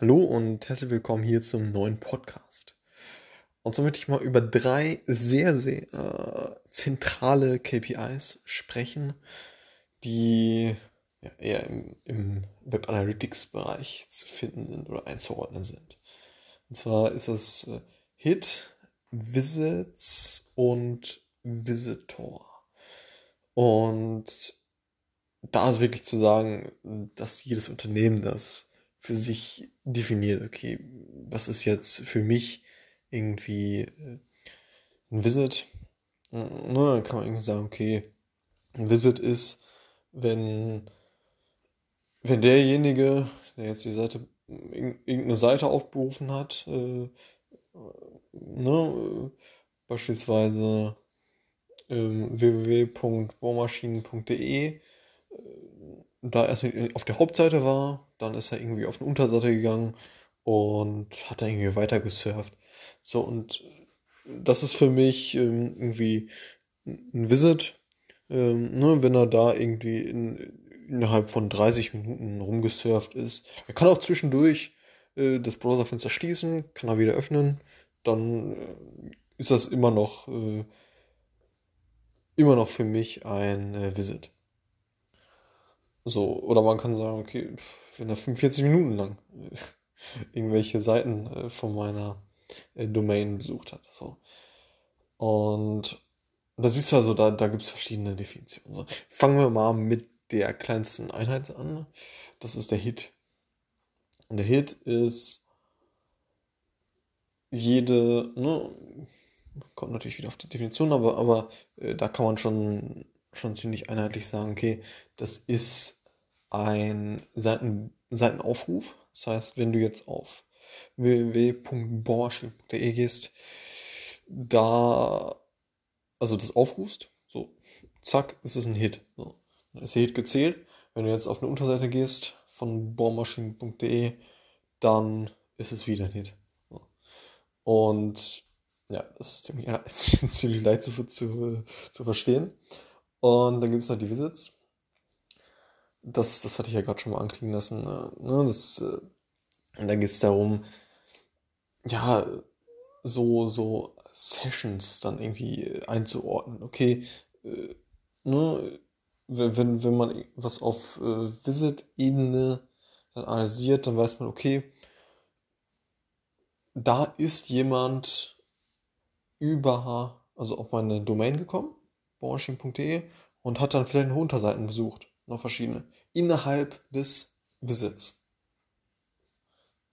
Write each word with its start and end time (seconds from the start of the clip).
Hallo 0.00 0.24
und 0.24 0.66
herzlich 0.66 0.88
willkommen 0.88 1.24
hier 1.24 1.42
zum 1.42 1.72
neuen 1.72 2.00
Podcast. 2.00 2.74
Und 3.60 3.74
so 3.74 3.82
möchte 3.82 3.98
ich 3.98 4.08
mal 4.08 4.22
über 4.22 4.40
drei 4.40 5.02
sehr, 5.06 5.54
sehr 5.54 5.92
äh, 5.92 6.56
zentrale 6.70 7.58
KPIs 7.58 8.40
sprechen, 8.46 9.12
die 10.02 10.74
ja, 11.20 11.30
eher 11.36 11.66
im, 11.66 11.96
im 12.06 12.44
Web 12.62 12.88
Analytics 12.88 13.48
Bereich 13.48 14.06
zu 14.08 14.26
finden 14.26 14.68
sind 14.68 14.88
oder 14.88 15.06
einzuordnen 15.06 15.64
sind. 15.64 16.00
Und 16.70 16.76
zwar 16.76 17.12
ist 17.12 17.28
es 17.28 17.68
äh, 17.68 17.82
Hit, 18.16 18.74
Visits 19.10 20.46
und 20.54 21.20
Visitor. 21.42 22.64
Und 23.52 24.54
da 25.42 25.68
ist 25.68 25.80
wirklich 25.80 26.04
zu 26.04 26.18
sagen, 26.18 26.72
dass 27.16 27.44
jedes 27.44 27.68
Unternehmen 27.68 28.22
das 28.22 28.69
für 29.00 29.16
sich 29.16 29.68
definiert, 29.84 30.42
okay, 30.42 30.78
was 31.28 31.48
ist 31.48 31.64
jetzt 31.64 32.00
für 32.00 32.22
mich 32.22 32.62
irgendwie 33.10 33.80
äh, 33.80 34.18
ein 35.10 35.24
Visit? 35.24 35.66
Ne, 36.30 36.48
dann 36.74 37.02
kann 37.02 37.16
man 37.16 37.26
irgendwie 37.26 37.42
sagen, 37.42 37.64
okay, 37.64 38.04
ein 38.74 38.88
Visit 38.88 39.18
ist, 39.18 39.58
wenn, 40.12 40.88
wenn 42.22 42.40
derjenige, 42.40 43.28
der 43.56 43.66
jetzt 43.66 43.84
die 43.84 43.92
Seite, 43.92 44.28
irgendeine 44.46 45.34
Seite 45.36 45.66
aufberufen 45.66 46.30
hat, 46.30 46.64
äh, 46.68 47.08
ne, 48.32 49.32
beispielsweise 49.88 50.96
äh, 51.88 51.96
www.bohrmaschinen.de, 51.96 54.80
da 56.22 56.46
erstmal 56.46 56.88
auf 56.94 57.04
der 57.04 57.18
Hauptseite 57.18 57.64
war, 57.64 58.12
dann 58.18 58.34
ist 58.34 58.52
er 58.52 58.60
irgendwie 58.60 58.86
auf 58.86 59.00
eine 59.00 59.08
Unterseite 59.08 59.54
gegangen 59.54 59.94
und 60.42 61.30
hat 61.30 61.42
da 61.42 61.46
irgendwie 61.46 61.76
weiter 61.76 62.00
gesurft. 62.00 62.54
So, 63.02 63.20
und 63.20 63.64
das 64.26 64.62
ist 64.62 64.74
für 64.74 64.90
mich 64.90 65.34
ähm, 65.34 65.68
irgendwie 65.68 66.30
ein 66.86 67.30
Visit, 67.30 67.80
ähm, 68.28 68.78
ne, 68.78 69.02
wenn 69.02 69.14
er 69.14 69.26
da 69.26 69.54
irgendwie 69.54 69.98
in, 69.98 70.36
innerhalb 70.88 71.30
von 71.30 71.48
30 71.48 71.94
Minuten 71.94 72.40
rumgesurft 72.40 73.14
ist. 73.14 73.46
Er 73.66 73.74
kann 73.74 73.88
auch 73.88 73.98
zwischendurch 73.98 74.74
äh, 75.16 75.40
das 75.40 75.56
Browserfenster 75.56 76.10
schließen, 76.10 76.64
kann 76.74 76.90
er 76.90 76.98
wieder 76.98 77.12
öffnen, 77.12 77.60
dann 78.02 78.52
äh, 78.52 79.10
ist 79.38 79.50
das 79.50 79.66
immer 79.66 79.90
noch, 79.90 80.28
äh, 80.28 80.64
immer 82.36 82.56
noch 82.56 82.68
für 82.68 82.84
mich 82.84 83.26
ein 83.26 83.74
äh, 83.74 83.96
Visit. 83.96 84.30
So, 86.04 86.42
oder 86.42 86.62
man 86.62 86.78
kann 86.78 86.96
sagen, 86.96 87.20
okay, 87.20 87.56
wenn 87.98 88.08
er 88.08 88.16
45 88.16 88.64
Minuten 88.64 88.92
lang 88.92 89.18
äh, 89.34 89.56
irgendwelche 90.32 90.80
Seiten 90.80 91.26
äh, 91.26 91.50
von 91.50 91.74
meiner 91.74 92.22
äh, 92.74 92.86
Domain 92.86 93.38
besucht 93.38 93.72
hat. 93.72 93.82
So. 93.92 94.16
Und 95.16 96.00
da 96.56 96.68
siehst 96.68 96.92
du 96.92 96.96
also, 96.96 97.14
da, 97.14 97.30
da 97.30 97.48
gibt 97.48 97.62
es 97.62 97.68
verschiedene 97.68 98.16
Definitionen. 98.16 98.74
So. 98.74 98.86
Fangen 99.08 99.38
wir 99.38 99.50
mal 99.50 99.72
mit 99.74 100.08
der 100.30 100.54
kleinsten 100.54 101.10
Einheit 101.10 101.54
an. 101.56 101.86
Das 102.38 102.56
ist 102.56 102.70
der 102.70 102.78
Hit. 102.78 103.12
Und 104.28 104.36
der 104.36 104.46
Hit 104.46 104.72
ist 104.72 105.46
jede, 107.50 108.32
ne, 108.36 108.70
kommt 109.74 109.92
natürlich 109.92 110.18
wieder 110.18 110.28
auf 110.28 110.36
die 110.36 110.48
Definition, 110.48 110.92
aber, 110.92 111.18
aber 111.18 111.48
äh, 111.76 111.94
da 111.94 112.08
kann 112.08 112.24
man 112.24 112.38
schon 112.38 113.04
schon 113.32 113.56
ziemlich 113.56 113.90
einheitlich 113.90 114.26
sagen, 114.26 114.52
okay, 114.52 114.82
das 115.16 115.38
ist 115.38 116.04
ein 116.50 117.26
Seiten, 117.34 117.92
Seitenaufruf. 118.10 118.94
Das 119.14 119.26
heißt, 119.26 119.56
wenn 119.56 119.72
du 119.72 119.78
jetzt 119.78 120.08
auf 120.08 120.44
www.baumaschinen.de 120.96 122.92
gehst, 122.92 123.32
da, 124.26 125.34
also 126.18 126.36
das 126.36 126.54
aufrufst, 126.54 127.10
so, 127.26 127.54
zack, 128.02 128.36
ist 128.42 128.56
es 128.56 128.66
ein 128.66 128.74
Hit. 128.74 129.00
So. 129.16 129.34
Dann 129.72 129.82
ist 129.82 129.94
der 129.94 130.02
Hit 130.02 130.14
gezählt. 130.14 130.66
Wenn 130.94 131.04
du 131.04 131.10
jetzt 131.10 131.26
auf 131.26 131.40
eine 131.40 131.50
Unterseite 131.50 131.88
gehst 131.88 132.36
von 132.48 132.96
bohrmaschinen.de, 132.96 134.12
dann 134.80 135.30
ist 135.56 135.72
es 135.72 135.86
wieder 135.86 136.06
ein 136.06 136.12
Hit. 136.12 136.34
So. 136.68 136.80
Und 137.64 138.44
ja, 138.88 139.02
das 139.18 139.34
ist 139.34 139.44
ziemlich, 139.44 139.68
ziemlich 140.30 140.62
leicht 140.62 140.82
zu, 140.82 141.04
zu, 141.04 141.62
zu 141.92 142.04
verstehen. 142.04 142.52
Und 143.20 143.60
dann 143.60 143.70
gibt 143.70 143.82
es 143.82 143.88
noch 143.88 143.98
die 143.98 144.10
Visits. 144.10 144.52
Das, 146.02 146.40
das 146.42 146.58
hatte 146.58 146.68
ich 146.68 146.74
ja 146.74 146.80
gerade 146.80 146.98
schon 146.98 147.12
mal 147.12 147.18
anklingen 147.18 147.54
lassen. 147.54 147.84
Ne? 147.84 148.12
ne 148.18 148.44
das, 148.46 148.80
äh, 148.80 148.98
und 149.78 149.88
dann 149.88 150.00
geht 150.00 150.10
es 150.10 150.20
darum, 150.20 150.64
ja, 151.86 152.26
so, 153.02 153.46
so 153.48 153.96
Sessions 154.12 155.00
dann 155.00 155.20
irgendwie 155.20 155.82
einzuordnen. 155.86 156.62
Okay, 156.62 157.06
äh, 157.44 157.74
ne, 158.24 158.80
wenn, 159.28 159.82
wenn 159.84 159.96
man 159.96 160.24
was 160.36 160.62
auf 160.62 160.98
äh, 161.00 161.46
Visit-Ebene 161.46 162.66
dann 163.14 163.24
analysiert, 163.24 163.86
dann 163.86 163.96
weiß 163.96 164.20
man, 164.20 164.28
okay, 164.28 164.72
da 166.74 167.04
ist 167.18 167.48
jemand 167.48 168.38
über, 169.38 170.24
also 170.34 170.58
auf 170.58 170.72
meine 170.72 171.00
Domain 171.02 171.36
gekommen 171.36 171.74
bohrmaschinen.de 172.20 173.02
und 173.42 173.60
hat 173.60 173.74
dann 173.74 173.86
vielleicht 173.86 174.08
noch 174.08 174.16
Unterseiten 174.16 174.66
besucht, 174.66 175.06
noch 175.26 175.40
verschiedene, 175.40 175.84
innerhalb 176.12 176.80
des 176.90 177.38
Visits. 177.60 178.26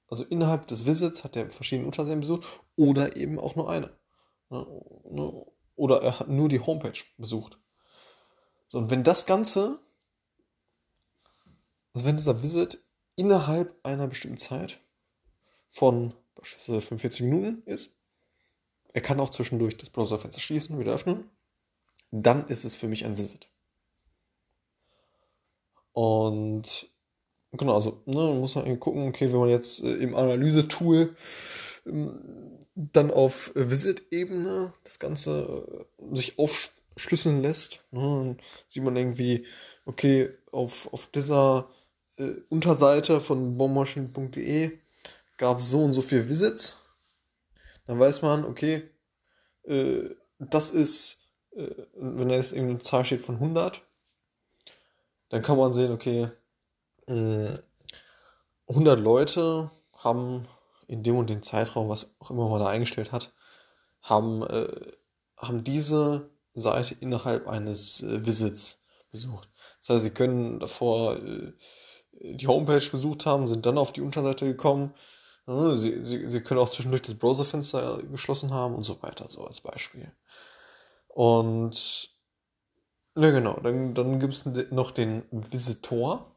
Also 0.08 0.24
innerhalb 0.24 0.68
des 0.68 0.86
Visits 0.86 1.24
hat 1.24 1.36
er 1.36 1.50
verschiedene 1.52 1.88
Unterseiten 1.88 2.22
besucht 2.22 2.48
oder 2.76 3.16
eben 3.16 3.40
auch 3.40 3.56
nur 3.56 3.70
eine. 3.70 3.98
Ne, 4.50 4.66
ne, 5.10 5.46
oder 5.76 6.02
er 6.02 6.20
hat 6.20 6.30
nur 6.30 6.50
die 6.50 6.60
Homepage 6.60 7.00
besucht. 7.18 7.60
So, 8.70 8.78
und 8.80 8.90
wenn 8.90 9.04
das 9.04 9.26
Ganze, 9.26 9.80
also 11.94 12.06
wenn 12.06 12.18
dieser 12.18 12.42
Visit 12.42 12.84
innerhalb 13.16 13.76
einer 13.84 14.08
bestimmten 14.08 14.38
Zeit 14.38 14.80
von 15.70 16.14
beispielsweise 16.36 16.82
45 16.82 17.22
Minuten 17.24 17.64
ist, 17.66 18.00
er 18.94 19.02
kann 19.02 19.20
auch 19.20 19.30
zwischendurch 19.30 19.78
das 19.78 19.90
Browserfenster 19.90 20.40
schließen 20.40 20.76
und 20.76 20.82
wieder 20.82 20.94
öffnen, 20.94 21.30
dann 22.12 22.48
ist 22.48 22.66
es 22.66 22.76
für 22.76 22.88
mich 22.88 23.06
ein 23.06 23.18
Visit. 23.18 23.48
Und 25.94 26.90
genau, 27.52 27.76
also 27.76 28.04
ne, 28.06 28.36
muss 28.40 28.56
man 28.56 28.80
gucken, 28.80 29.08
okay, 29.08 29.32
wenn 29.32 29.40
man 29.40 29.50
jetzt 29.50 29.84
äh, 29.84 29.96
im 29.96 30.16
Analyse-Tool 30.16 31.16
ähm, 31.86 32.60
dann 32.76 33.12
auf 33.12 33.52
Visit-Ebene 33.56 34.74
das 34.84 35.00
Ganze 35.00 35.88
äh, 36.00 36.16
sich 36.16 36.38
aufschlüsseln 36.38 37.42
lässt, 37.42 37.84
ne, 37.92 38.02
dann 38.02 38.38
sieht 38.68 38.84
man 38.84 38.96
irgendwie, 38.96 39.46
okay, 39.86 40.30
auf, 40.52 40.92
auf 40.94 41.08
dieser 41.08 41.70
äh, 42.18 42.34
Unterseite 42.50 43.22
von 43.22 43.58
bombmaschinen.de 43.58 44.78
gab 45.38 45.60
es 45.60 45.70
so 45.70 45.84
und 45.84 45.94
so 45.94 46.02
viele 46.02 46.30
Visits. 46.30 46.78
Dann 47.86 48.00
weiß 48.00 48.22
man, 48.22 48.46
okay, 48.46 48.84
äh, 49.64 50.10
das 50.40 50.72
ist 50.72 51.27
wenn 51.52 52.30
da 52.30 52.36
jetzt 52.36 52.52
irgendeine 52.52 52.80
Zahl 52.80 53.06
steht 53.06 53.22
von 53.22 53.36
100, 53.36 53.82
dann 55.30 55.42
kann 55.42 55.58
man 55.58 55.74
sehen, 55.74 55.92
okay, 55.92 56.28
100 57.08 57.70
äh, 58.68 59.02
Leute 59.02 59.72
haben 59.94 60.48
in 60.88 61.04
dem 61.04 61.18
und 61.18 61.30
dem 61.30 61.44
Zeitraum, 61.44 61.90
was 61.90 62.12
auch 62.20 62.32
immer 62.32 62.50
man 62.50 62.60
da 62.60 62.68
eingestellt 62.68 63.12
hat, 63.12 63.34
haben, 64.02 64.44
äh, 64.44 64.68
haben 65.38 65.64
diese 65.64 66.30
Seite 66.54 66.96
innerhalb 67.00 67.48
eines 67.48 68.02
äh, 68.04 68.26
Visits 68.26 68.84
besucht. 69.12 69.50
Das 69.82 69.96
heißt, 69.96 70.04
sie 70.04 70.12
können 70.12 70.60
davor 70.60 71.18
äh, 71.18 71.54
die 72.12 72.48
Homepage 72.48 72.90
besucht 72.90 73.26
haben, 73.26 73.48
sind 73.48 73.66
dann 73.66 73.78
auf 73.78 73.92
die 73.92 74.02
Unterseite 74.02 74.46
gekommen. 74.46 74.94
Sie, 75.46 76.04
sie, 76.04 76.28
sie 76.28 76.42
können 76.42 76.60
auch 76.60 76.70
zwischendurch 76.70 77.04
das 77.04 77.16
Browserfenster 77.16 78.00
geschlossen 78.12 78.54
haben 78.54 78.76
und 78.76 78.84
so 78.84 79.02
weiter, 79.02 79.30
so 79.30 79.46
als 79.46 79.62
Beispiel. 79.62 80.12
Und 81.18 82.12
ja 83.16 83.32
genau, 83.32 83.60
dann, 83.62 83.96
dann 83.96 84.20
gibt 84.20 84.36
es 84.36 84.46
noch 84.70 84.92
den 84.92 85.24
Visitor. 85.32 86.36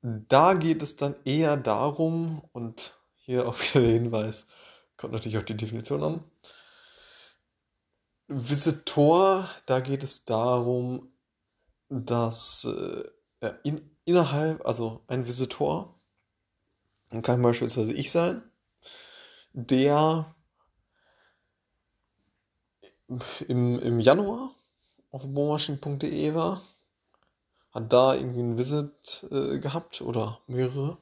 Da 0.00 0.54
geht 0.54 0.82
es 0.82 0.96
dann 0.96 1.14
eher 1.26 1.58
darum, 1.58 2.42
und 2.52 2.98
hier 3.16 3.46
auch 3.46 3.58
wieder 3.60 3.84
der 3.84 3.92
Hinweis, 3.92 4.46
kommt 4.96 5.12
natürlich 5.12 5.36
auf 5.36 5.44
die 5.44 5.58
Definition 5.58 6.02
an. 6.02 6.24
Visitor, 8.28 9.46
da 9.66 9.80
geht 9.80 10.02
es 10.02 10.24
darum, 10.24 11.12
dass 11.90 12.66
äh, 13.42 13.52
in, 13.62 13.90
innerhalb, 14.06 14.66
also 14.66 15.02
ein 15.06 15.26
Visitor, 15.26 16.00
kann 17.20 17.42
beispielsweise 17.42 17.92
ich 17.92 18.10
sein, 18.10 18.42
der 19.52 20.34
im, 23.48 23.78
im 23.78 24.00
Januar 24.00 24.50
auf 25.10 25.26
bohrmaschinen.de 25.26 26.34
war, 26.34 26.62
hat 27.72 27.92
da 27.92 28.14
irgendwie 28.14 28.40
ein 28.40 28.58
Visit 28.58 29.26
äh, 29.30 29.58
gehabt 29.58 30.00
oder 30.00 30.40
mehrere. 30.46 30.98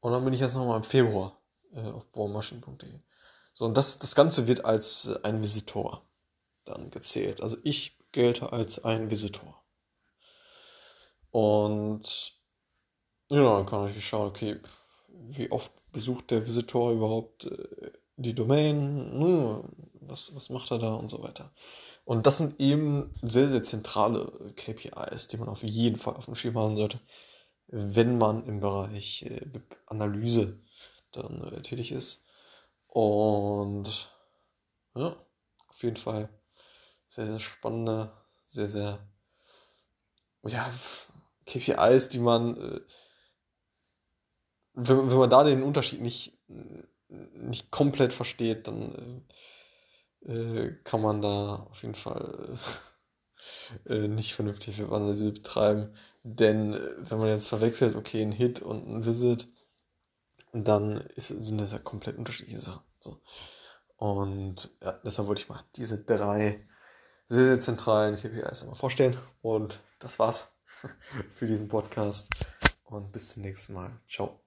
Und 0.00 0.12
dann 0.12 0.24
bin 0.24 0.34
ich 0.34 0.40
jetzt 0.40 0.54
nochmal 0.54 0.78
im 0.78 0.84
Februar 0.84 1.38
äh, 1.74 1.80
auf 1.80 2.06
bohrmaschinen.de. 2.06 3.00
So, 3.54 3.66
und 3.66 3.76
das, 3.76 3.98
das 3.98 4.14
Ganze 4.14 4.46
wird 4.46 4.64
als 4.64 5.06
äh, 5.06 5.18
ein 5.22 5.42
Visitor 5.42 6.02
dann 6.64 6.90
gezählt. 6.90 7.42
Also 7.42 7.56
ich 7.62 7.98
gelte 8.12 8.52
als 8.52 8.84
ein 8.84 9.10
Visitor. 9.10 9.62
Und 11.30 12.34
ja, 13.28 13.42
dann 13.42 13.66
kann 13.66 13.88
ich 13.88 14.06
schauen, 14.06 14.28
okay, 14.28 14.60
wie 15.08 15.50
oft 15.50 15.72
besucht 15.92 16.30
der 16.30 16.46
Visitor 16.46 16.92
überhaupt 16.92 17.46
äh, 17.46 17.92
die 18.16 18.34
Domain, 18.34 19.18
ne? 19.18 19.64
was, 20.00 20.34
was 20.34 20.50
macht 20.50 20.70
er 20.70 20.78
da 20.78 20.94
und 20.94 21.10
so 21.10 21.22
weiter. 21.22 21.52
Und 22.04 22.26
das 22.26 22.38
sind 22.38 22.60
eben 22.60 23.14
sehr, 23.22 23.48
sehr 23.48 23.62
zentrale 23.62 24.30
KPIs, 24.56 25.28
die 25.28 25.36
man 25.36 25.48
auf 25.48 25.62
jeden 25.62 25.98
Fall 25.98 26.14
auf 26.14 26.26
dem 26.26 26.34
Schirm 26.34 26.58
haben 26.58 26.76
sollte, 26.76 27.00
wenn 27.68 28.18
man 28.18 28.44
im 28.44 28.60
Bereich 28.60 29.22
äh, 29.22 29.46
Analyse 29.86 30.60
dann 31.12 31.42
äh, 31.44 31.62
tätig 31.62 31.92
ist. 31.92 32.24
Und 32.88 34.10
ja, 34.94 35.16
auf 35.68 35.82
jeden 35.82 35.96
Fall 35.96 36.28
sehr, 37.08 37.26
sehr 37.26 37.38
spannende, 37.38 38.12
sehr, 38.44 38.68
sehr, 38.68 38.98
ja, 40.44 40.70
KPIs, 41.46 42.08
die 42.08 42.18
man, 42.18 42.56
äh, 42.56 42.80
wenn, 44.74 45.10
wenn 45.10 45.18
man 45.18 45.30
da 45.30 45.44
den 45.44 45.62
Unterschied 45.62 46.00
nicht, 46.00 46.38
nicht 47.34 47.70
komplett 47.70 48.12
versteht, 48.12 48.68
dann 48.68 49.24
äh, 50.26 50.32
äh 50.32 50.76
kann 50.84 51.02
man 51.02 51.22
da 51.22 51.66
auf 51.70 51.82
jeden 51.82 51.94
Fall 51.94 52.58
äh, 53.86 54.08
nicht 54.08 54.34
vernünftig 54.34 54.78
Webanalyse 54.78 55.32
betreiben. 55.32 55.94
Denn 56.22 56.72
wenn 56.98 57.18
man 57.18 57.28
jetzt 57.28 57.48
verwechselt, 57.48 57.96
okay, 57.96 58.22
ein 58.22 58.32
Hit 58.32 58.60
und 58.62 58.86
ein 58.88 59.04
Visit, 59.04 59.48
dann 60.52 60.98
ist, 61.16 61.28
sind 61.28 61.60
das 61.60 61.72
ja 61.72 61.78
komplett 61.78 62.18
unterschiedliche 62.18 62.60
Sachen. 62.60 62.82
So. 63.00 63.20
Und 63.96 64.70
ja, 64.82 64.92
deshalb 65.04 65.28
wollte 65.28 65.42
ich 65.42 65.48
mal 65.48 65.64
diese 65.76 66.02
drei 66.02 66.66
sehr, 67.26 67.44
sehr 67.44 67.60
zentralen 67.60 68.16
KPIs 68.16 68.62
einmal 68.62 68.76
vorstellen. 68.76 69.16
Und 69.40 69.80
das 69.98 70.18
war's 70.18 70.52
für 71.34 71.46
diesen 71.46 71.68
Podcast. 71.68 72.28
Und 72.84 73.10
bis 73.12 73.30
zum 73.30 73.42
nächsten 73.42 73.72
Mal. 73.72 73.90
Ciao. 74.08 74.41